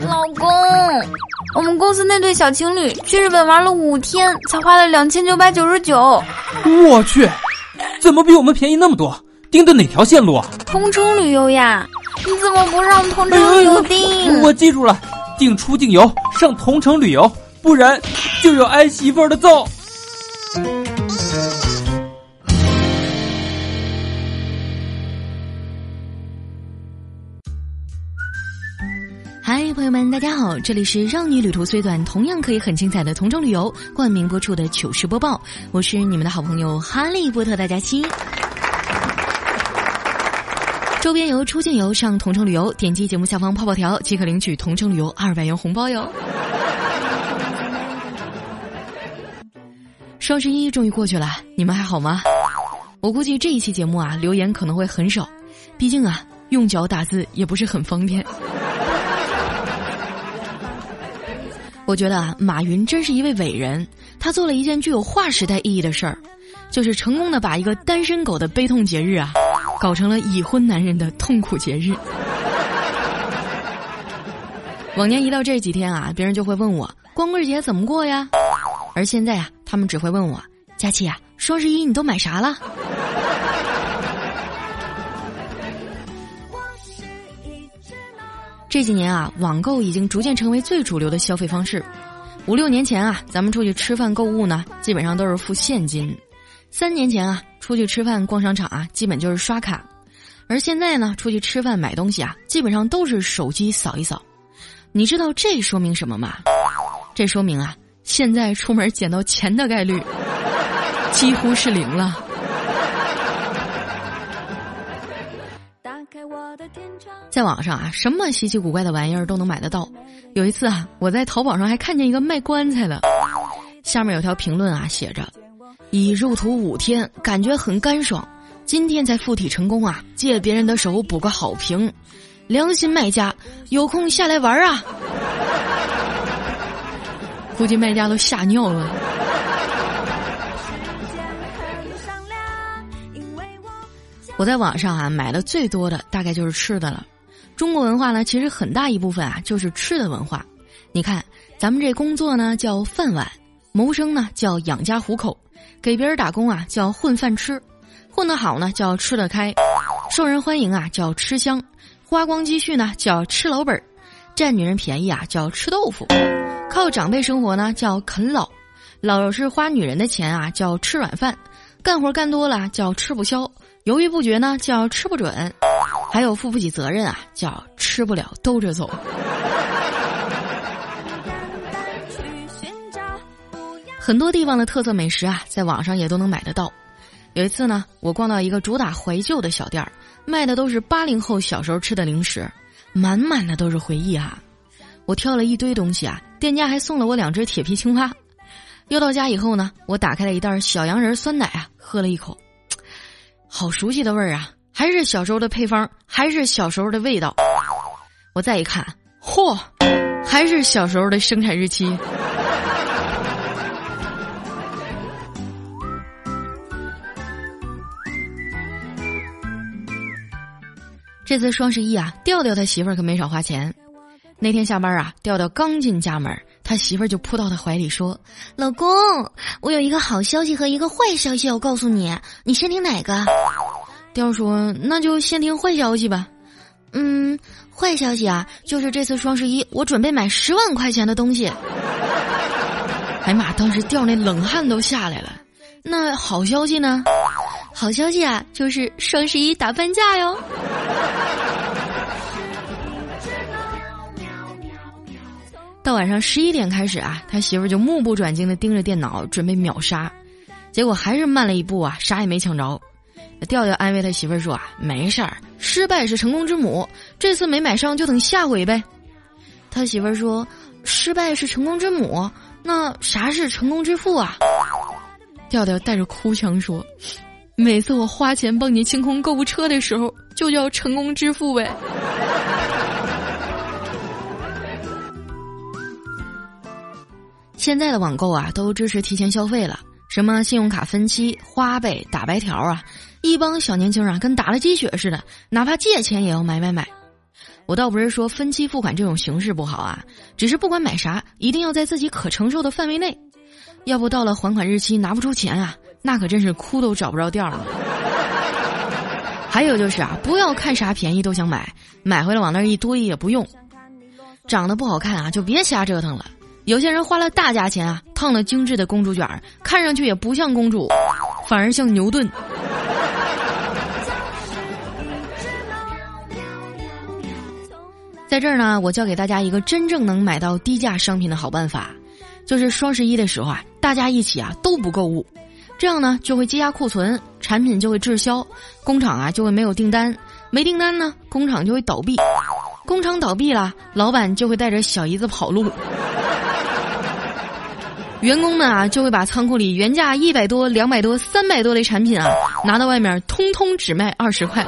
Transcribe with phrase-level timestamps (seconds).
[0.00, 0.48] 老公，
[1.54, 6.22] 我们公司那对小情侣去日本玩了五天，才花了两千九百九十九。
[6.88, 7.28] 我去，
[8.00, 9.18] 怎么比我们便宜那么多？
[9.50, 10.46] 订的哪条线路啊？
[10.66, 11.86] 同城旅游呀！
[12.18, 14.42] 你怎么不让同城旅游订？
[14.42, 15.00] 我记住了，
[15.38, 17.30] 订出境游上同城旅游，
[17.62, 18.00] 不然
[18.42, 19.66] 就有挨媳妇儿的揍。
[29.78, 38.04] 朋友们，大家好，这里是让你旅途虽短，同样可以很精彩的同程旅游冠名播出的糗事播报，我是你们的好朋友哈利波特大家期。
[41.00, 46.10] 周边游、出境游上同城旅游，点击节目下方泡泡条即可领取同城旅游二百元红包哟。
[50.18, 52.22] 双十一终于过去了，你们还好吗？
[52.98, 55.28] 我估计这一期节目啊，留言可能会很少，
[55.76, 58.26] 毕竟啊，用脚打字也不是很方便。
[61.88, 63.88] 我觉得啊，马云真是一位伟人，
[64.20, 66.18] 他做了一件具有划时代意义的事儿，
[66.70, 69.32] 就是成功的把一个单身狗的悲痛节日啊。
[69.80, 71.94] 搞成了已婚男人的痛苦节日。
[74.96, 78.28] 往年一到这几天啊，别人就会问我光棍节怎么过呀？
[78.94, 80.38] 而现在啊，他们只会问我
[80.76, 82.54] 佳琪啊，双十一你都买啥了？
[88.68, 91.82] 这几年啊，网购已经逐渐成为最主流的消费方式。
[92.46, 96.16] 五六年前啊，咱们出去吃饭购物呢，基本上都是付现金。
[96.70, 99.78] 三年前啊，出去吃饭逛商场啊，基本就是刷卡；
[100.48, 104.20] 而现在呢，出去吃饭买东西啊，基本上都是手机扫一扫。
[104.92, 106.38] 你知道这说明什么吗？
[107.14, 109.98] 这说明啊，现在出门捡到钱的概率
[111.12, 112.22] 几乎是零了。
[117.38, 119.88] 在网上啊，什么稀奇古怪的玩意儿都能买得到。
[120.34, 123.00] 有一次啊，我在淘宝上还看见一个卖棺材的，
[123.84, 125.22] 下面有条评论啊，写着。
[125.90, 128.26] 已入土五天，感觉很干爽。
[128.64, 130.02] 今天才附体成功啊！
[130.16, 131.92] 借别人的手补个好评，
[132.48, 133.32] 良心卖家，
[133.68, 134.82] 有空下来玩啊！
[137.56, 138.90] 估计卖家都吓尿了。
[144.36, 147.06] 我在网上啊买的最多的大概就是吃的了。
[147.58, 150.46] 中国文化呢，其实很大一部分啊就是吃的文化。
[150.92, 151.22] 你看，
[151.58, 153.28] 咱们这工作呢叫饭碗，
[153.72, 155.36] 谋生呢叫养家糊口。
[155.82, 157.58] 给别人打工啊，叫混饭吃；
[158.12, 159.52] 混得好呢，叫吃得开；
[160.14, 161.60] 受人欢迎啊，叫吃香；
[162.08, 163.82] 花光积蓄呢，叫吃老本儿；
[164.36, 166.06] 占女人便宜啊，叫吃豆腐；
[166.70, 168.48] 靠长辈生活呢，叫啃老；
[169.00, 171.34] 老是花女人的钱啊，叫吃软饭；
[171.82, 173.50] 干活干多了叫吃不消；
[173.82, 175.32] 犹豫不决呢，叫吃不准；
[176.10, 178.90] 还有负不起责任啊，叫吃不了兜着走。
[183.98, 186.72] 很多地方的特色美食啊，在网上也都能买得到。
[187.34, 189.92] 有一次呢，我逛到一个主打怀旧的小店儿，
[190.24, 192.50] 卖的都是八零后小时候吃的零食，
[192.94, 194.38] 满满的都是回忆啊。
[195.04, 198.10] 我挑了一堆东西啊，店家还送了我两只铁皮青蛙。
[198.88, 202.36] 又到家以后呢，我打开了一袋小洋人酸奶啊，喝了一口，
[203.46, 207.34] 好熟悉的味儿啊，还是小时候的配方，还是小时候的味道。
[208.32, 208.86] 我再一看，
[209.20, 209.58] 嚯，
[210.24, 211.98] 还是小时候的生产日期。
[221.24, 223.74] 这次双十一啊，调调他媳妇儿可没少花钱。
[224.38, 228.16] 那天下班啊，调调刚进家门，他媳妇儿就扑到他怀里说
[228.54, 228.88] ：“老公，
[229.60, 233.12] 我有一个好消息和一个坏消息要告诉你，你先听哪个？”
[234.18, 236.28] 要说：“那就先听坏消息吧。”
[236.92, 237.38] 嗯，
[237.74, 241.46] 坏消息啊，就是这次双十一我准备买十万块钱的东西。
[243.24, 245.34] 哎妈，当时掉那冷汗都下来了。
[245.82, 247.04] 那好消息呢？
[247.74, 250.36] 好消息啊，就是双十一打半价哟。
[255.82, 260.10] 到晚上十一点开始啊，他媳妇就目不转睛的盯着电脑，准备秒杀，
[260.72, 262.80] 结果还是慢了一步啊，啥也没抢着。
[263.46, 266.88] 调调安慰他媳妇说啊，没事儿，失败是成功之母，
[267.18, 268.82] 这次没买上就等下回呗。
[269.70, 270.46] 他媳妇说，
[270.84, 272.30] 失败是成功之母，
[272.62, 274.36] 那啥是成功之父啊？
[275.48, 276.84] 调调带着哭腔说。
[277.56, 281.70] 每次我花钱帮你清空购物车的时候，就叫成功之父呗。
[287.56, 292.80] 现在的网购啊，都支持提前消费了，什么信用卡分期、花呗、打白条啊，
[293.20, 296.86] 一帮小年轻啊，跟打了鸡血似的，哪怕借钱也要买买买。
[297.66, 300.02] 我倒不是说分期付款这种形式不好啊，
[300.36, 303.18] 只是不管买啥，一定要在自己可承受的范围内，
[303.84, 307.66] 要不到了还款日期拿不出钱啊，那可真是哭都找不着调了。
[309.50, 311.72] 还有就是啊，不要看啥便宜都想买，
[312.02, 313.46] 买回来往那一堆也不用，
[314.46, 316.24] 长得不好看啊就别瞎折腾了。
[316.64, 320.88] 有些人花了大价钱啊，烫了精致的公主卷儿，看上去也不像公主，
[321.46, 322.30] 反而像牛顿。
[328.38, 331.90] 在这儿呢，我教给大家一个真正能买到低价商品的好办法，
[332.46, 335.26] 就是双十一的时候啊，大家一起啊都不购物，
[335.76, 338.46] 这样呢就会积压库存，产品就会滞销，
[338.84, 340.16] 工厂啊就会没有订单，
[340.50, 342.14] 没订单呢，工厂就会倒闭，
[342.86, 345.68] 工厂倒闭了，老板就会带着小姨子跑路，
[348.20, 352.30] 员工们啊就会把仓库里原价一百多、两百多、三百多的产品啊
[352.64, 354.64] 拿到外面，通通只卖二十块。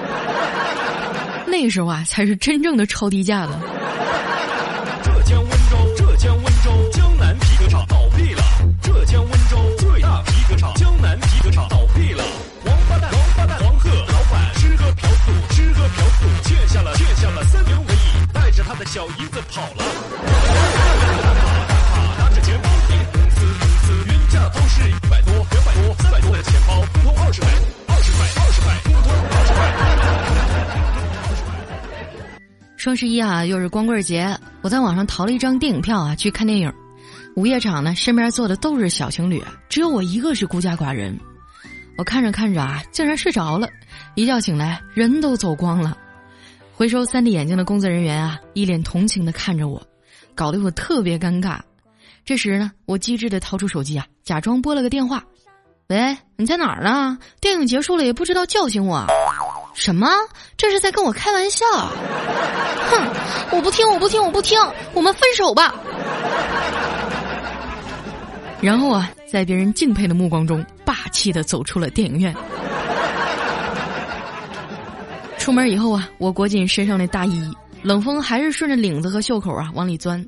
[1.51, 3.80] 那时候啊，才是真正的超低价的。
[32.81, 36.73] 双十一啊，又是光棍节，我在网上淘了一张电影票啊，去看电影。
[37.37, 41.15] 午夜场呢，身边坐的都是小情侣，只有我一个是孤家寡人。
[41.99, 43.69] 我看着看着啊，竟然睡着了，
[44.15, 45.95] 一觉醒来人都走光了。
[46.73, 49.87] 回收三 D 眼镜的工作人员啊，一脸同情的看着我，
[50.35, 51.59] 搞得我特别尴尬。
[52.25, 55.23] 这时呢，我机智的掏出手机啊，假装拨了个电话
[55.89, 57.19] ：“喂，你在哪儿呢？
[57.43, 59.05] 电影结束了也不知道叫醒我。”
[59.73, 60.09] 什么？
[60.57, 61.65] 这是在跟我开玩笑？
[62.91, 63.57] 哼！
[63.57, 64.59] 我不听，我不听，我不听！
[64.93, 65.75] 我们分手吧。
[68.61, 72.35] 然后啊，在别人敬佩的目光中，霸气的走出了电影院。
[75.39, 77.51] 出门以后啊，我裹紧身上的大衣，
[77.83, 80.23] 冷风还是顺着领子和袖口啊往里钻。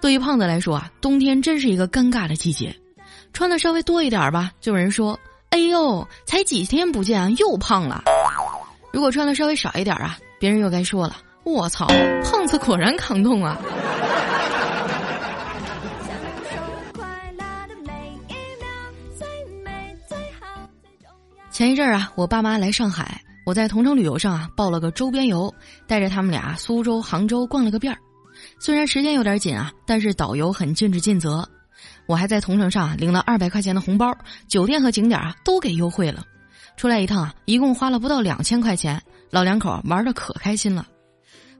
[0.00, 2.74] 对于胖子来说啊，冬天真是一个尴尬的季节，
[3.32, 5.16] 穿的稍微多一点吧，就有人说
[5.50, 8.02] ：“哎呦，才几天不见啊，又胖了。”
[8.90, 11.86] 如果穿的稍微少一点啊，别人又该说了：“我操，
[12.24, 13.58] 胖子果然抗冻啊！”
[21.50, 25.54] 前一阵儿啊，我爸妈来上海，我在同城旅游上啊报了个周边游，
[25.86, 27.98] 带着他们俩苏州、杭州逛了个遍儿。
[28.58, 31.46] 虽然时间有点紧啊，但是导游很尽职尽责。
[32.06, 34.16] 我还在同城上领了二百块钱的红包，
[34.48, 36.24] 酒店和景点啊都给优惠了。
[36.76, 39.00] 出来一趟啊，一共花了不到两千块钱，
[39.30, 40.86] 老两口玩的可开心了。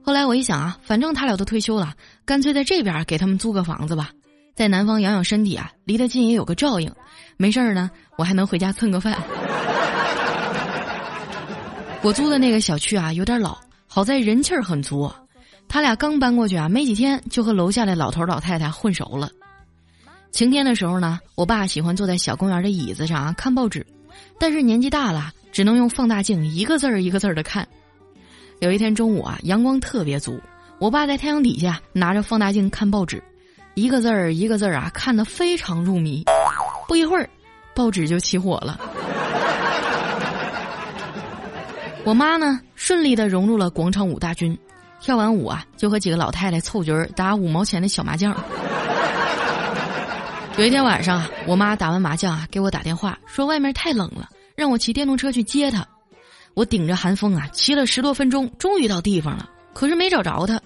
[0.05, 1.93] 后来我一想啊，反正他俩都退休了，
[2.25, 4.09] 干脆在这边给他们租个房子吧，
[4.53, 6.91] 在南方养养身体啊，离得近也有个照应。
[7.37, 9.17] 没事儿呢，我还能回家蹭个饭。
[12.03, 13.57] 我租的那个小区啊，有点老，
[13.87, 15.09] 好在人气儿很足。
[15.69, 19.29] 他俩刚搬过去啊，没几天就和楼下的老头老太太混熟了。
[20.31, 23.87] 晴天的时候呢，我爸喜欢坐在小公园的椅子上啊看报纸，
[24.37, 27.65] 但是年纪大了，只能用放大镜一个字儿一个字儿的看。
[28.63, 30.39] 有一天中午啊，阳光特别足，
[30.79, 33.21] 我爸在太阳底下拿着放大镜看报纸，
[33.73, 36.23] 一个字儿一个字儿啊看得非常入迷。
[36.87, 37.29] 不一会儿，
[37.75, 38.79] 报纸就起火了。
[42.05, 44.57] 我妈呢，顺利的融入了广场舞大军，
[45.01, 48.33] 跳完舞啊，就和几个老太太凑局儿打五毛钱的小麻将。
[50.55, 55.85] 有一天晚上啊，我妈打完麻将啊，给我打电话说外面太冷了，让我骑电动车去接她。
[56.55, 60.61] 我顶着寒风啊，骑了十多分钟，终于到地方了，可是没找着她，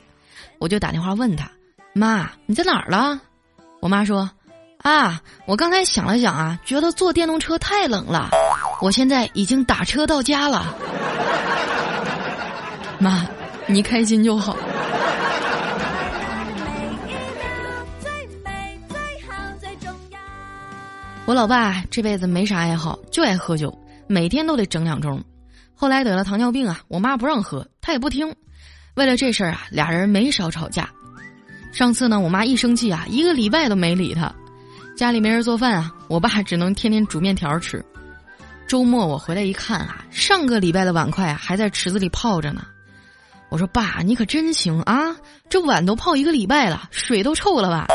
[0.59, 1.49] 我就打电话问她
[1.93, 3.19] ：“妈，你在哪儿了？”
[3.79, 4.29] 我妈说
[4.83, 8.31] ：“啊，我刚才想了想啊，觉得坐电动车太冷了，
[8.81, 10.75] 我现在已经打车到家了。
[12.99, 13.25] ”妈，
[13.65, 14.57] 你开心就好。
[21.25, 23.73] 我老爸这辈子没啥爱好，就爱喝酒，
[24.07, 25.21] 每天都得整两盅。
[25.79, 28.35] 后来得了糖尿病啊，我妈不让喝，他也不听。
[28.95, 30.89] 为了这事儿啊，俩人没少吵架。
[31.71, 34.33] 上次呢，我妈一生气啊，一个礼拜都没理他。
[34.95, 37.85] 家里没人做饭啊，我爸只能天天煮面条吃。
[38.67, 42.65] 周末我回来一看啊，上个礼拜的碗筷还在池子里泡着呢。
[43.49, 45.15] 我说爸，你可真行啊，
[45.47, 47.85] 这碗都泡一个礼拜了，水都臭了吧？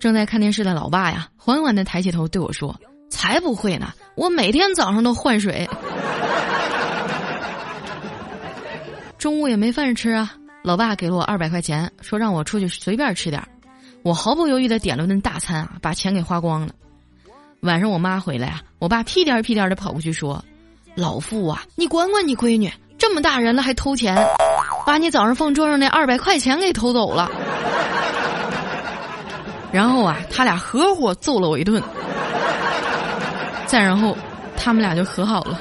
[0.00, 5.66] 正在看电视的老爸呀，缓缓的抬起头对我说：“才不会呢，我每天早上都换水。”
[9.26, 13.48] 中午也没饭吃啊，老爸给了我二百块钱，说让我出去随便吃点儿。
[14.04, 16.72] 我毫不犹豫的点了顿大餐啊，把钱给花光了。
[17.62, 20.40] 晚上我妈回来啊，我爸屁颠儿屁颠儿的跑过去说
[20.94, 24.16] ：“老傅啊，你管管你闺女，这么大人了还偷钱，
[24.86, 27.28] 把你早上放桌上那二百块钱给偷走了。
[29.74, 31.82] ”然后啊，他俩合伙揍了我一顿。
[33.66, 34.16] 再然后，
[34.56, 35.60] 他们俩就和好了。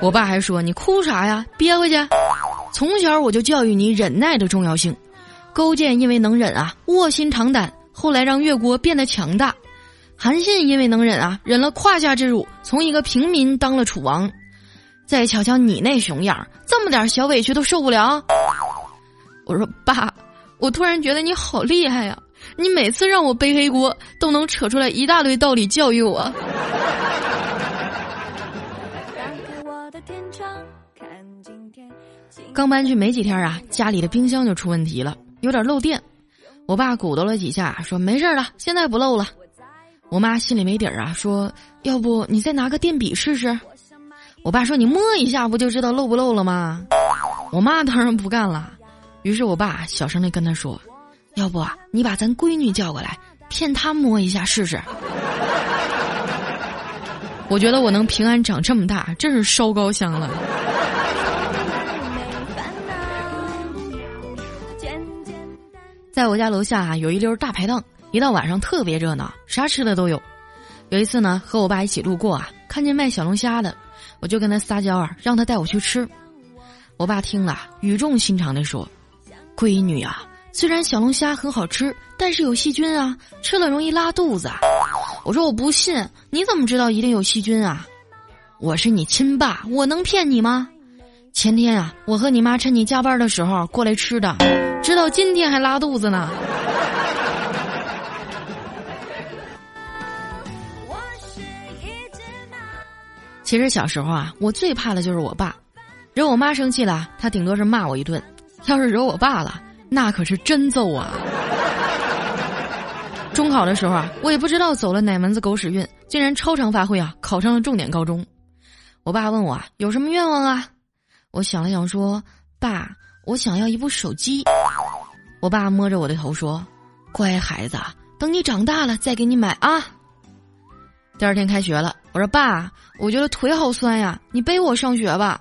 [0.00, 1.44] 我爸还说：“你哭啥呀？
[1.56, 1.96] 憋回去。”
[2.72, 4.94] 从小我就教育你忍耐的重要性。
[5.52, 9.50] 勾践因为能忍啊，卧薪尝胆，后来让越国变得强大；
[10.16, 14.30] 韩信因为能忍啊，忍了胯下之辱，从一个平民当了楚王。
[15.04, 18.22] 再瞧瞧你那熊样，这么点小委屈都受不了。
[19.46, 20.12] 我说爸，
[20.58, 22.16] 我突然觉得你好厉害呀！
[22.56, 26.32] 你每次让我背黑锅，都能扯出来一大堆道理教育我。
[32.58, 36.02] 刚搬去没几天啊，家里的冰箱就出问题了，有点漏电。
[36.66, 39.28] 我爸鼓捣了几下，说没事了，现在不漏了。
[40.08, 43.56] 我妈心里没底儿啊，说要不你再拿个电笔试试。
[44.42, 46.84] 我爸说你摸一下不就知道漏不漏了吗？
[47.52, 48.72] 我妈当然不干了。
[49.22, 50.80] 于是我爸小声的跟他说，
[51.36, 53.16] 要不，你把咱闺女叫过来，
[53.48, 54.82] 骗她摸一下试试。
[57.48, 60.28] 我觉得我能平安长这么大，真是烧高香了。
[66.18, 70.20] 在我家楼下啊，有一溜大排档，一到晚上特别热闹，啥吃的都有。
[70.88, 73.72] 有一次呢，和我爸一起路过啊，看见卖小龙虾的，
[74.18, 76.08] 我就跟他撒娇啊，让他带我去吃。
[76.96, 78.88] 我爸听了，语重心长地说
[79.56, 84.50] ：“闺女啊，虽然小龙虾很好吃，但是有细菌啊，吃了容易拉肚子。”
[85.24, 87.86] 我说：“我不信，你怎么知道一定有细菌啊？”
[88.58, 90.68] 我是你亲爸，我能骗你吗？
[91.32, 94.34] 前天啊，我和你妈趁你加班的时候过来吃的，
[94.88, 96.30] 直到今天还拉肚子呢。
[103.42, 105.54] 其实小时候啊，我最怕的就是我爸，
[106.14, 108.18] 惹我妈生气了，他顶多是骂我一顿；
[108.64, 111.10] 要是惹我爸了，那可是真揍啊！
[113.34, 118.24] 中考的时候啊，我也不知道走了哪门子狗屎运，竟然超常发挥啊，考上了重点高中。
[119.02, 120.66] 我爸问我啊，有什么愿望啊？
[121.32, 122.22] 我想了想说
[122.58, 122.88] ：“爸，
[123.26, 124.42] 我想要一部手机。”
[125.40, 126.64] 我爸摸着我的头说
[127.12, 127.78] ：“乖孩子，
[128.18, 129.86] 等你长大了再给你买啊。”
[131.18, 135.38] 第二天开学了，我说：“爸，我觉得腿好酸呀，你背我上学吧。”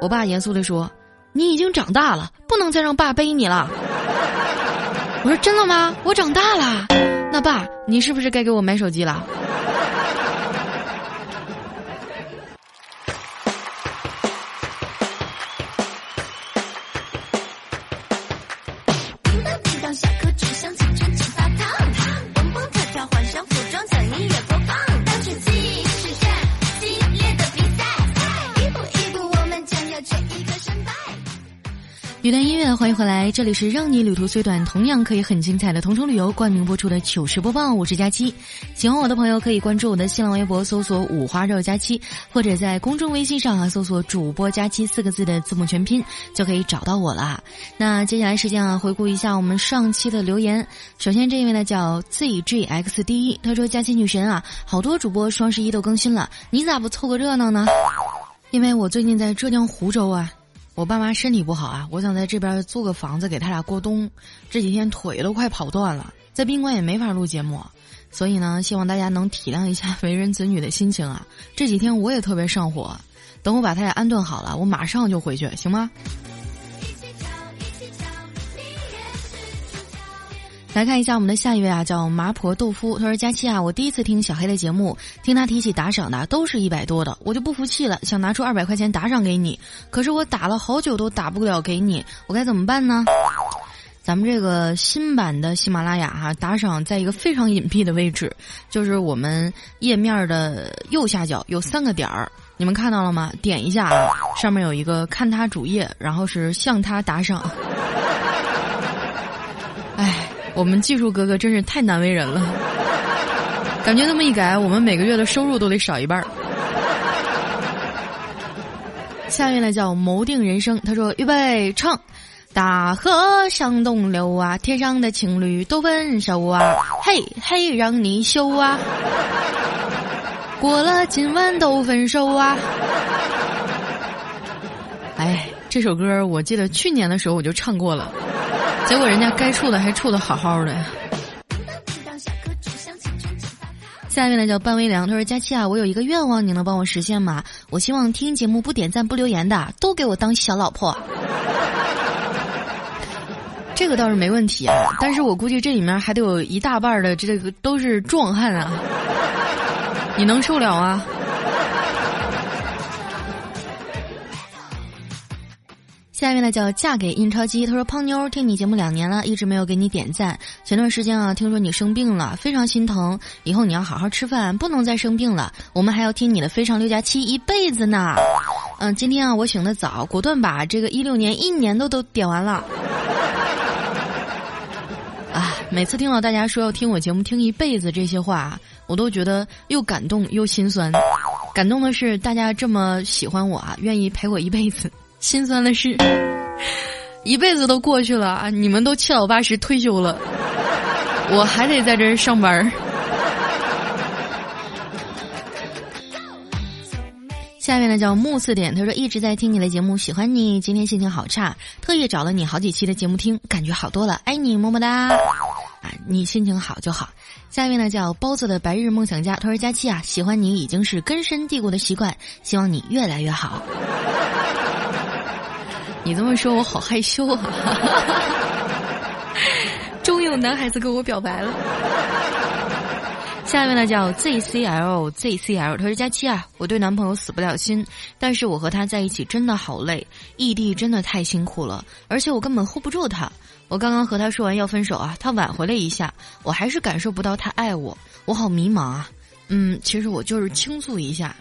[0.00, 0.90] 我爸严肃地说
[1.32, 3.68] ：“你已经长大了，不能再让爸背你了。”
[5.24, 5.94] 我说：“真的吗？
[6.04, 6.86] 我长大了，
[7.30, 9.24] 那爸，你是不是该给我买手机了？”
[32.22, 38.32] 一段音乐，欢迎回来，这里是让你旅途虽短，同样可以很精彩的同城旅游冠名播出的糗事播报，我是佳期。
[38.76, 42.00] 喜欢我的朋友可以关注我的新浪微博，搜索“五花肉佳期”，
[42.32, 46.00] 或者在公众微信上啊搜索“主播佳期”四个字的字母全拼，
[46.32, 47.42] 就可以找到我了。
[47.76, 50.64] 那接下来时间啊，回顾一下我们上期的留言。
[50.98, 57.66] 首先这一位呢叫 ZJXD，他说：“佳期女神啊，好多主播双十一都更新了，你咋不凑个热闹呢？
[58.52, 60.30] 因为我最近在浙江湖州啊。”
[60.74, 64.10] 我爸妈身体不好啊，我想在这边租个房子给他俩过冬。
[64.50, 67.60] 这几天腿都快跑断了，在宾馆也没法录节目，
[68.10, 71.26] 所以呢，希望大家能体谅一下 为人子女的心情啊。
[71.54, 72.96] 这几天我也特别上火，
[73.42, 75.90] 等我把他俩安顿好了，我马上就回去，行吗？
[80.74, 82.98] 来看一下我们的下一位啊，叫麻婆豆腐。
[82.98, 89.60] 他说：“佳期啊，我第一次听小黑的节目，听他提起打赏的都是一百多的，我就不服气了，想拿出二百块钱打赏给你。
[89.90, 93.04] 可是我打了好久都打不了给你，我该怎么办呢？
[94.02, 98.34] 咱们这个新版的喜马拉雅哈，打赏在一个非常隐蔽的位置，
[98.70, 103.30] 就是我们页面的右下角有三个点儿，你们看到了吗？
[103.42, 104.08] 点一下啊，
[104.40, 107.42] 上面有一个看他主页，然后是向他打赏。
[109.98, 112.42] 哎。”我们技术哥哥真是太难为人了，
[113.84, 116.26] 感觉这么一改，我们每个月的收入都得少一半儿。
[119.28, 121.98] 下面呢叫谋定人生，他说预备唱，
[122.52, 123.10] 大河
[123.48, 128.78] 向东流啊，天上的情侣都分手啊，嘿嘿让你秀啊，
[130.60, 132.56] 过了今晚都分手啊，
[135.16, 135.48] 哎。
[135.72, 138.12] 这首歌我记得去年的时候我就唱过了，
[138.86, 140.76] 结果人家该处的还处的好好的。
[144.08, 147.42] 下面呢叫半微凉，他说：“佳期啊，我有一个愿望，你能帮我实现吗？
[147.70, 150.94] 我希望听节目不点赞不留言的都给我当小老婆。
[153.74, 158.70] ”这个倒是没问题啊，但是我估计这里面还得有一大半的这个都是壮汉啊，
[160.18, 161.02] 你能受了啊？
[166.22, 170.38] 下面呢叫嫁给印钞机，他说胖妞听你节目两年了，一直没有给你点赞。
[170.62, 173.18] 前段时间啊，听说你生病了，非常心疼。
[173.42, 175.52] 以后你要好好吃饭，不能再生病了。
[175.72, 178.14] 我们还要听你的《非常六加七》一辈子呢。
[178.78, 182.62] 嗯，今天啊，我醒得早，果断把这个一六年一年的都点完了。
[185.32, 190.92] 啊，每次听到大家说要听我节目听一辈子这些话，我都觉得又感动又心酸。
[191.52, 194.88] 感动的是大家这么喜欢我啊，愿意陪我一辈子。
[195.22, 195.96] 心酸的是，
[197.22, 198.50] 一辈子都过去了啊！
[198.50, 200.18] 你们都七老八十退休了，
[201.30, 202.70] 我还得在这儿上班。
[207.60, 210.60] 下面呢叫木四点，他说一直在听你的节目，喜欢你。
[210.60, 215.08] 今天心情好差，特意找了你好几期的节目听，感觉好多了，爱你么么哒！
[215.08, 217.08] 啊，你心情好就好。
[217.48, 222.12] 下面呢叫包子的白日梦想家，他说佳期啊，喜欢你已经是根深蒂固的习惯，
[222.42, 223.62] 希望你越来越好。
[226.04, 227.38] 你这么说，我好害羞啊！
[230.02, 231.52] 终于有男孩子跟我表白了。
[233.44, 237.86] 下面呢叫 ZCL ZCL，他说佳期啊，我对男朋友死不了心，
[238.18, 240.06] 但是我和他在一起真的好累，
[240.36, 243.30] 异地真的太辛苦了，而且我根本 hold 不住他。
[243.68, 249.08] 我刚刚和他说完要分手啊，他挽回了一下，我还是感受不到他爱我，我好迷茫啊。
[249.48, 251.36] 嗯，其实我就是倾诉一下。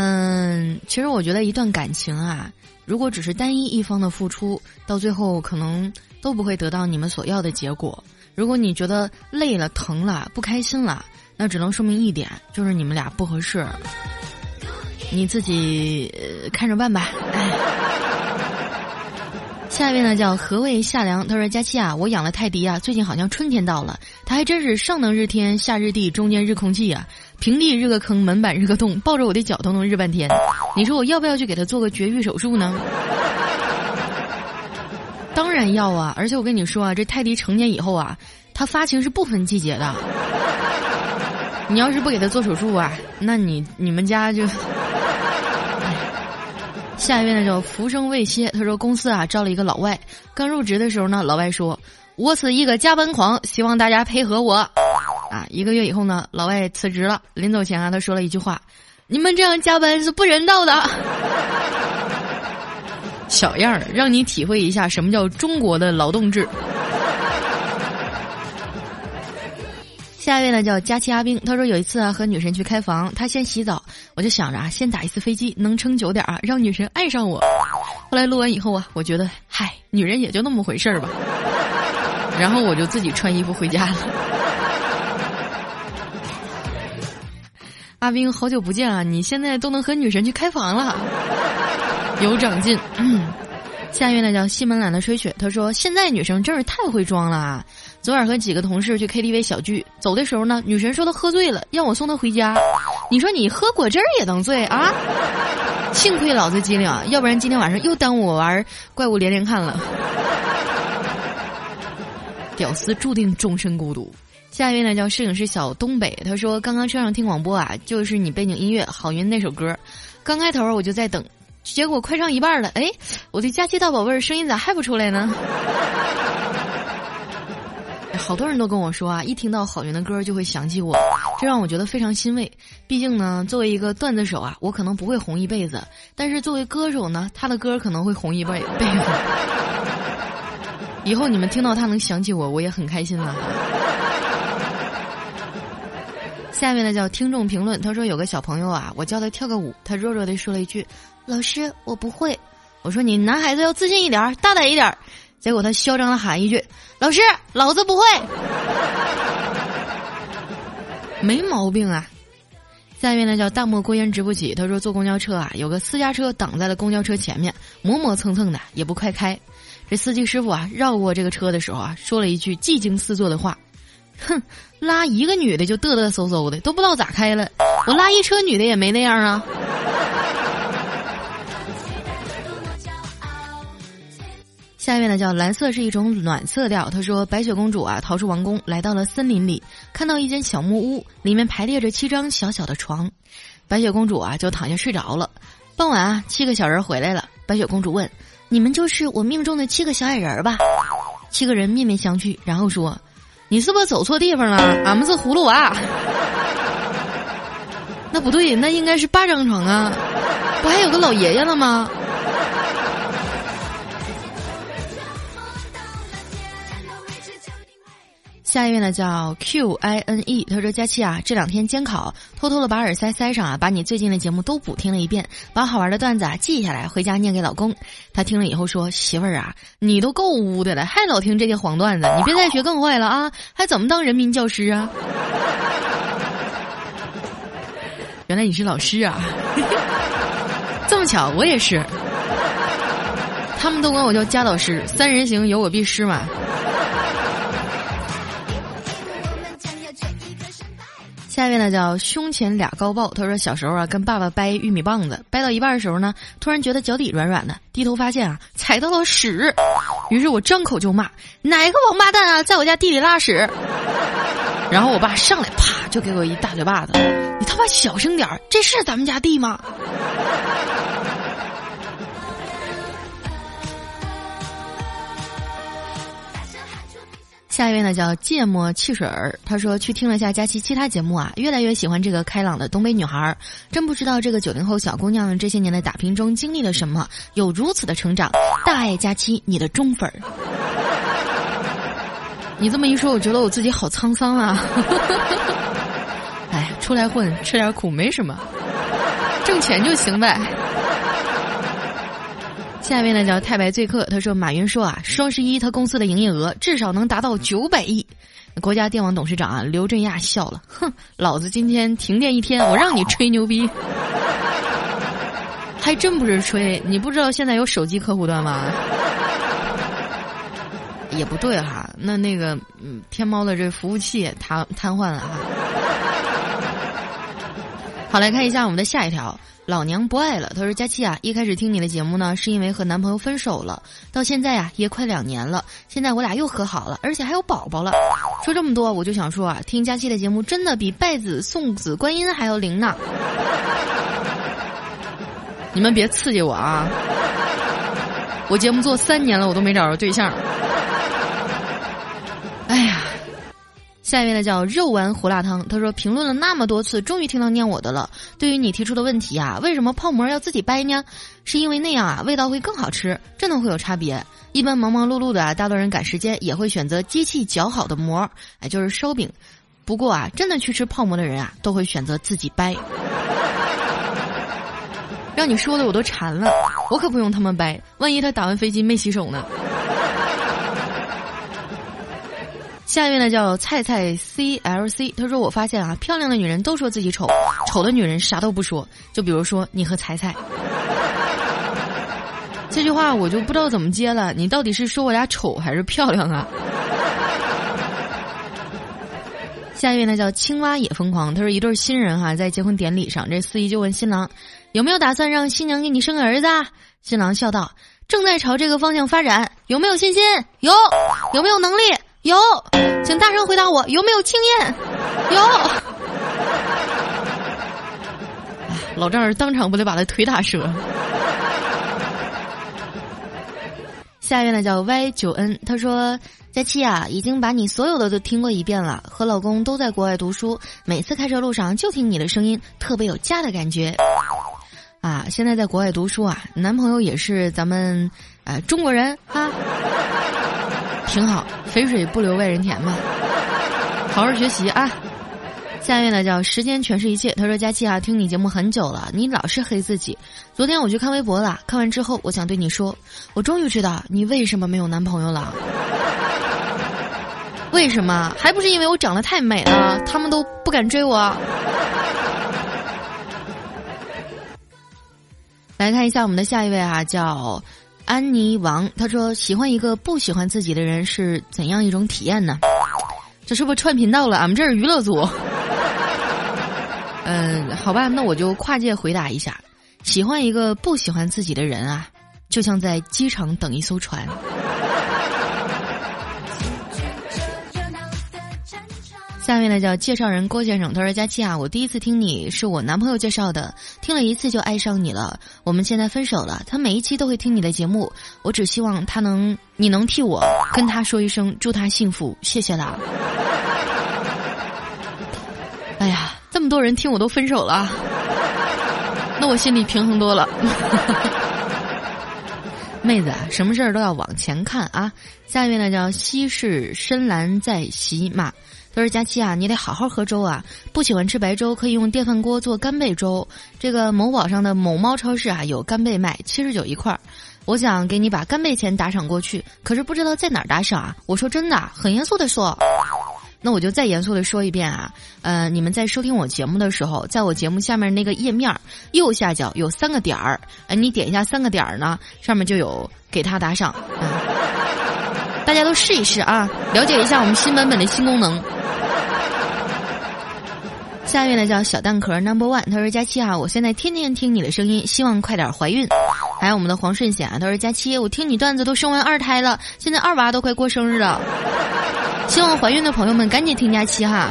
[0.00, 2.52] 嗯，其实我觉得一段感情啊，
[2.86, 8.04] 如果只是单一一方的付出，到最后可能都不会得到你们所要的结果。
[8.36, 11.04] 如果你觉得累了、疼了、不开心了，
[11.36, 13.66] 那只能说明一点，就是你们俩不合适。
[15.10, 16.14] 你自己
[16.52, 17.10] 看着办吧。
[17.32, 17.58] 哎
[19.68, 27.06] 下一位呢叫何谓夏凉，他说：“佳期啊，我养了泰迪啊，最近好像春天到了，它还真是上能日天，下日地，中间日空气啊。”
[27.40, 30.28] 平地日个坑，门板日个洞，抱着我的脚都能日半天。
[30.76, 32.74] 你说我要不要去给他做个绝育手术呢？
[35.34, 36.12] 当然要啊！
[36.16, 38.18] 而且我跟你说啊，这泰迪成年以后啊，
[38.52, 39.94] 它发情是不分季节的。
[41.68, 44.44] 你要是不给他做手术啊，那你你们家就
[46.98, 49.96] 下一位呢叫浮生未歇，他说公司啊招了一个老外，
[50.34, 51.78] 刚入职的时候呢，老外说
[52.16, 54.68] ：“我是一个加班狂，希望大家配合我。”
[55.30, 57.20] 啊，一个月以后呢，老外辞职了。
[57.34, 58.60] 临走前啊，他说了一句话
[59.06, 60.72] ：“你们这样加班是不人道的。
[63.28, 66.48] ”小样儿，让你体会一下什么叫中国的劳动制。
[70.18, 73.82] 下一位呢叫佳期阿兵，他说有一次啊和女神去开房，他先洗澡，
[74.14, 77.38] 我就想着啊先打一次飞机能撑久点啊，让女神爱上我。
[78.10, 81.08] 后来录完以后啊，我觉得嗨，女人也就那么回事儿吧。
[82.40, 83.96] 然后我就自己穿衣服回家了。
[88.00, 89.02] 阿兵，好久不见啊！
[89.02, 90.96] 你现在都能和女神去开房了，
[92.22, 92.78] 有长进。
[93.90, 97.64] 下面呢叫西门懒的吹雪，他说现在女生真是太会装了啊！
[98.00, 102.54] 昨晚和几个同事去 KTV 小聚，走的时候呢，女神说她喝醉了，让我送她回家。
[103.10, 104.92] 你说你喝果汁儿也能醉啊？
[105.92, 109.80] 幸亏老子机灵，要不然今天晚上又耽误我玩怪物连连看了。
[112.56, 114.12] 屌丝注定终身孤独。
[114.58, 119.78] 下一位呢叫摄影师小东北，他说刚刚车上听广播啊，就是你背景音乐《好运》那首歌，
[120.24, 121.24] 刚开头我就在等，
[121.62, 122.90] 结果快唱一半了，哎，
[123.30, 125.32] 我的佳期大宝贝儿声音咋还不出来呢？
[128.18, 130.98] 好多人都跟我说啊，一听到好运的歌就会想起我，
[131.40, 132.50] 这让我觉得非常欣慰。
[132.88, 135.80] 毕竟呢，作为一个段子手啊，我可能不会红一辈子，
[136.16, 139.02] 但是作为歌手呢，他的歌可能会红一辈辈子。
[141.04, 143.36] 以后你们听到他能想起我，我也很开心了。
[146.58, 150.84] 下面呢叫听众评论，他说有个小朋友啊，我教他跳个舞，他弱弱的说了一句
[151.24, 152.36] ：“老师，我不会。”
[152.82, 154.98] 我说：“你男孩子要自信一点，大胆一点。”
[155.38, 156.62] 结果他嚣张的喊一句
[156.98, 157.20] ：“老师，
[157.52, 158.02] 老子不会。”
[161.22, 162.04] 没毛病啊。
[163.00, 169.38] 下面呢叫大漠孤烟直不起，他说坐公交车啊，有个私家车挡在了公交车前面，磨磨蹭蹭的也不快开。
[169.88, 173.56] 这司机师傅啊绕过这个车的时候啊，说了一句技惊四座的话。
[174.26, 174.42] 哼，
[174.78, 177.48] 拉一个女的就嘚嘚嗖嗖的，都不知道咋开了。
[177.86, 179.44] 我拉一车女的也没那样啊。
[184.76, 186.88] 下面呢叫蓝色是一种暖色调。
[186.88, 193.10] 他说，白雪公主啊逃出王宫，来到了森林里，看到一间小木屋，里面排列着七张小小的床。
[193.66, 195.28] 白雪公主啊就躺下睡着了。
[195.76, 197.28] 傍晚啊，七个小人回来了。
[197.46, 198.10] 白雪公主问
[198.48, 200.56] ：“你们就是我命中的七个小矮人吧？”
[201.30, 202.98] 七个人面面相觑，然后说
[203.48, 204.56] ：“你是不是走错地方了？
[204.84, 205.72] 俺们是葫芦娃。”
[208.10, 209.92] 那不对，那应该是八张床啊，
[210.62, 211.88] 不还有个老爷爷了吗？
[218.58, 227.72] 下一位呢叫 Q I N E，他说佳期啊，这两天监考，偷偷的把耳塞塞上啊，把你最近的节目都补听了一遍，把好玩的段子啊记下来，回家念给老公。
[228.12, 234.90] 他听了以后说：“媳妇儿啊，你都够污的了，还老听这些黄段子，你别再学更坏了啊，还怎么当人民教师啊？”
[238.26, 239.20] 原来你是老师啊，
[240.90, 241.80] 这么巧，我也是。
[243.60, 246.22] 他们都管我叫佳老师，三人行有我必失嘛。
[251.58, 259.52] 那叫胸前俩高爆，他说小时候啊跟爸爸掰玉米棒子，掰到一半的时候呢，突然觉得脚底软软的，低头发现啊踩到了屎，
[260.10, 261.10] 于是我张口就骂
[261.42, 263.48] 哪个王八蛋啊在我家地里拉屎，
[264.70, 266.92] 然后我爸上来啪就给我一大嘴巴子，
[267.40, 269.58] 你他妈小声点儿，这是咱们家地吗？
[277.58, 283.36] 下一位呢叫芥末汽水儿，他说去听了下佳期其他节目啊，越来越喜欢这个开朗的东北女孩儿，
[283.72, 288.30] 真不知道这个九零后小姑娘这些年的打拼中经历了什么，有如此的成长。
[288.64, 290.14] 大爱佳期，你的忠粉儿。
[292.58, 294.64] 你这么一说，我觉得我自己好沧桑啊。
[296.54, 298.38] 哎，出来混，吃点苦没什么，
[299.44, 300.40] 挣钱就行呗。
[302.88, 308.04] 下面呢叫太白醉客，他说马云说啊，双十一他公司的营业额至少能达到九百亿。
[308.62, 313.68] 国家电网董事长啊刘振亚笑了，哼，老子今天停电一天， 我让你吹牛逼，
[315.78, 318.72] 还真不是吹，你不知道现在有手机客户端吗？
[321.10, 325.28] 也不对哈，那那个嗯，天猫的这服务器瘫瘫痪了哈。
[328.10, 329.38] 好，来看一下我们的下一条。
[329.68, 330.50] 老娘不爱了。
[330.56, 335.62] 他说：“佳期啊，一开始听你的节目呢，是因为和男朋友分手了，到现在呀也快两年了。
[335.88, 337.92] 现在我俩又和好了，而且还有宝宝了。
[338.46, 342.96] 说这么多，我就想说啊，听佳期的节目真的比拜子、送子观音还要灵呢。
[345.74, 346.88] 你们别刺激我啊！
[348.48, 350.32] 我节目做三年了，我都没找着对象。
[352.68, 353.02] 哎呀。”
[354.08, 358.08] 下一位呢叫肉丸胡辣汤，他说评论了那么多次，终于听到念我的了。
[358.38, 361.04] 对于你提出的问题啊，为什么泡馍要自己掰呢？
[361.44, 364.24] 是因为那样啊，味道会更好吃，真的会有差别。
[364.52, 368.26] 一般忙忙碌碌的啊，大多人赶时间也会选择机器搅好的馍，
[368.60, 369.30] 哎，就是烧饼。
[369.84, 372.74] 不过啊，真的去吃泡馍的人啊，都会选择自己掰。
[375.36, 376.50] 让你说的我都馋了，
[376.90, 379.44] 我可不用他们掰，万一他打完飞机没洗手呢？
[382.88, 387.28] 下一位呢叫菜菜 C L C，他说我发现啊，漂亮的女人都说自己丑，
[387.66, 388.88] 丑的女人啥都不说。
[389.12, 390.34] 就比如说你和菜菜，
[392.70, 394.32] 这句话我就不知道怎么接了。
[394.32, 396.48] 你到底是说我俩丑还是漂亮啊？
[399.74, 404.26] 下一位呢叫青蛙也疯狂，他说一对新人哈在结婚典礼上，这司仪就问新郎
[404.72, 406.46] 有没有打算让新娘给你生个儿子？
[407.02, 407.70] 新郎笑道
[408.08, 410.22] 正在朝这个方向发展，有没有信心？
[410.60, 410.72] 有，
[411.34, 411.82] 有没有能力？
[412.22, 412.36] 有，
[413.04, 414.74] 请大声回答我，有没有经验？
[415.30, 415.40] 有。
[418.96, 420.68] 老丈人当场不得把他腿打折。
[424.20, 426.18] 下一位呢叫 Y 九 N，他说：
[426.52, 433.94] 佳期啊，已经把你所有的都听过一遍了，和老公都在国外读书，每次开车路上就听你的声音，特别有家的感觉。
[435.00, 438.10] 啊，现在在国外读书啊，男朋友也是咱们
[438.44, 439.48] 呃中国人哈。
[441.08, 442.94] 挺好，肥水不流外人田嘛，
[444.12, 444.88] 好好学习啊！
[445.80, 450.16] 下一位呢叫时间全是一切，他说佳期啊，听你节目很久了，你老是黑自己。
[450.54, 452.94] 昨天我去看微博了，看完之后我想对你说，
[453.34, 455.52] 我终于知道你为什么没有男朋友了。
[457.72, 458.32] 为什么？
[458.38, 461.34] 还不是因为我长得太美了，他们都不敢追我。
[465.78, 467.60] 来看一下我们的下一位啊，叫。
[468.08, 472.58] 安妮王他说：“喜欢一个不喜欢自己的人是怎样一种体验呢？
[473.44, 474.38] 这是不是串频道了？
[474.38, 475.28] 俺们这是娱乐组。
[477.26, 479.60] 嗯， 好吧，那我就跨界回答一下：
[480.04, 482.08] 喜欢一个不喜欢自己的人啊，
[482.48, 484.26] 就像在机场等一艘船。”
[489.48, 495.40] 下面呢叫介绍人郭先生，他说：“佳期啊，我第一次听你是我男朋友介绍的，听了一次就爱上你了。
[495.64, 502.94] 我们现在分手了，他每一期都会听你的节目，我只希望他能，你能替我跟他说一声，祝他幸福，谢谢啦。
[505.98, 507.90] ”哎呀，这么多人听我都分手了，
[509.40, 510.46] 那我心里平衡多了。
[513.00, 515.10] 妹子啊，什么事儿都要往前看啊！
[515.46, 518.52] 下一位呢叫西式深蓝在洗马。
[518.98, 520.60] 他说：“佳期啊，你得好好喝粥啊！
[520.92, 523.46] 不喜欢吃白粥，可以用电饭锅做干贝粥。
[523.78, 527.20] 这个某宝上的某猫超市啊，有干贝卖，七十九一块儿。
[527.64, 531.16] 我想给你把干贝钱打赏过去，可是不知道在哪儿打赏啊！
[531.26, 532.76] 我说真的，很严肃的说。
[533.60, 538.74] 那我就再严肃的说一遍啊，呃，你们在收听我节目的时候，在我节目下面那个页面
[539.12, 543.94] 右下角有三个点儿，哎，你点一下三个点儿呢，上面就有给他打赏。
[545.64, 548.60] 大家都试一试啊，了解一下我们新版本的新功能。”
[551.28, 556.08] 下面呢叫小蛋壳 Number One，他说：“佳期啊，我现在天天听你的声音，希望快点怀孕。”
[556.58, 561.38] 还有我们的黄顺贤啊，他说：“佳期，我听你段子都生完二胎了，现在二娃都快过生日了，
[562.48, 564.48] 希望怀孕的朋友们赶紧听佳期哈。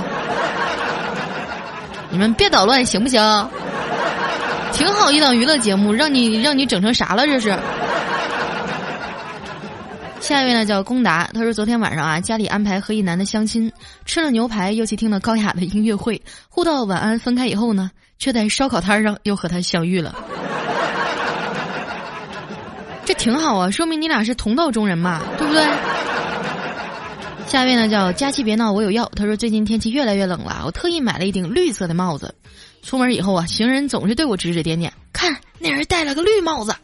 [2.12, 3.50] 你们别捣乱行不行？
[4.72, 7.58] 挺好一档娱乐节目，让你让你整成啥了这是？”
[10.28, 13.72] 下一位呢叫龚达，他说昨天晚上啊，家里安排和一男的相亲，
[14.04, 20.13] 吃了牛排，又去听了高雅的音乐会，互道晚安，分开以后呢，却在烧烤摊上又和他相遇了。
[23.06, 25.66] 这挺好啊，说明你俩是同道中人嘛，对不对？
[27.48, 29.10] 下一位呢叫佳期别闹，我有药。
[29.16, 32.36] 他说最近天气越来越冷了，我特意买了一顶绿色的帽子，
[32.84, 36.76] 出门以后啊，行人总是对我指指点点，看那人戴了个绿帽子，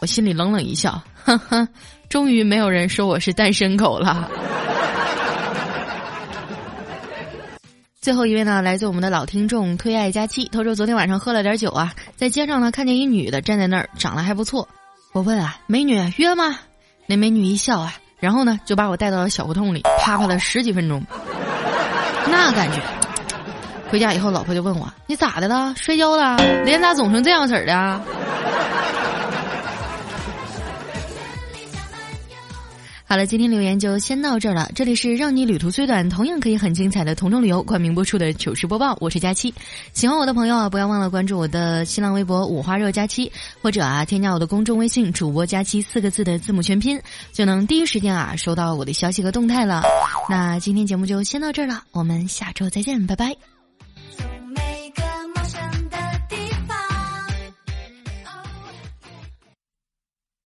[0.00, 1.66] 我心里冷冷一笑，呵呵。
[2.10, 4.28] 终于没有人说我是单身狗了。
[8.00, 14.68] 最后一位呢，来自我们的老听众推爱佳期，他说昨天晚上喝了点酒啊，在街上呢看见一女的站在那儿，长得还不错。
[15.12, 16.58] 我问啊，美女约吗？
[17.06, 21.00] 那美女一笑啊，然后呢就把我带到了小胡同里，啪啪了十几分钟。
[22.28, 22.82] 那感觉，
[23.88, 25.72] 回家以后老婆就问我，你咋的了？
[25.76, 26.36] 摔跤了？
[26.64, 28.00] 脸咋肿成这样式儿的？
[33.10, 34.70] 好了，今天留言就先到这儿了。
[34.72, 39.52] 这里是让你旅途最短，同样可以很精彩的同城旅游冠名播出的糗事播报，我是佳期。
[39.92, 49.82] 喜欢我的朋友啊，不要忘了关注我的新浪微博五花肉佳期，或者啊添加我的公众微信主播佳期四个字的字母全拼，就能第一时间啊收到我的消息和动态了。
[50.28, 53.34] 那今天节目就先到这儿了，我们下周再见，拜拜。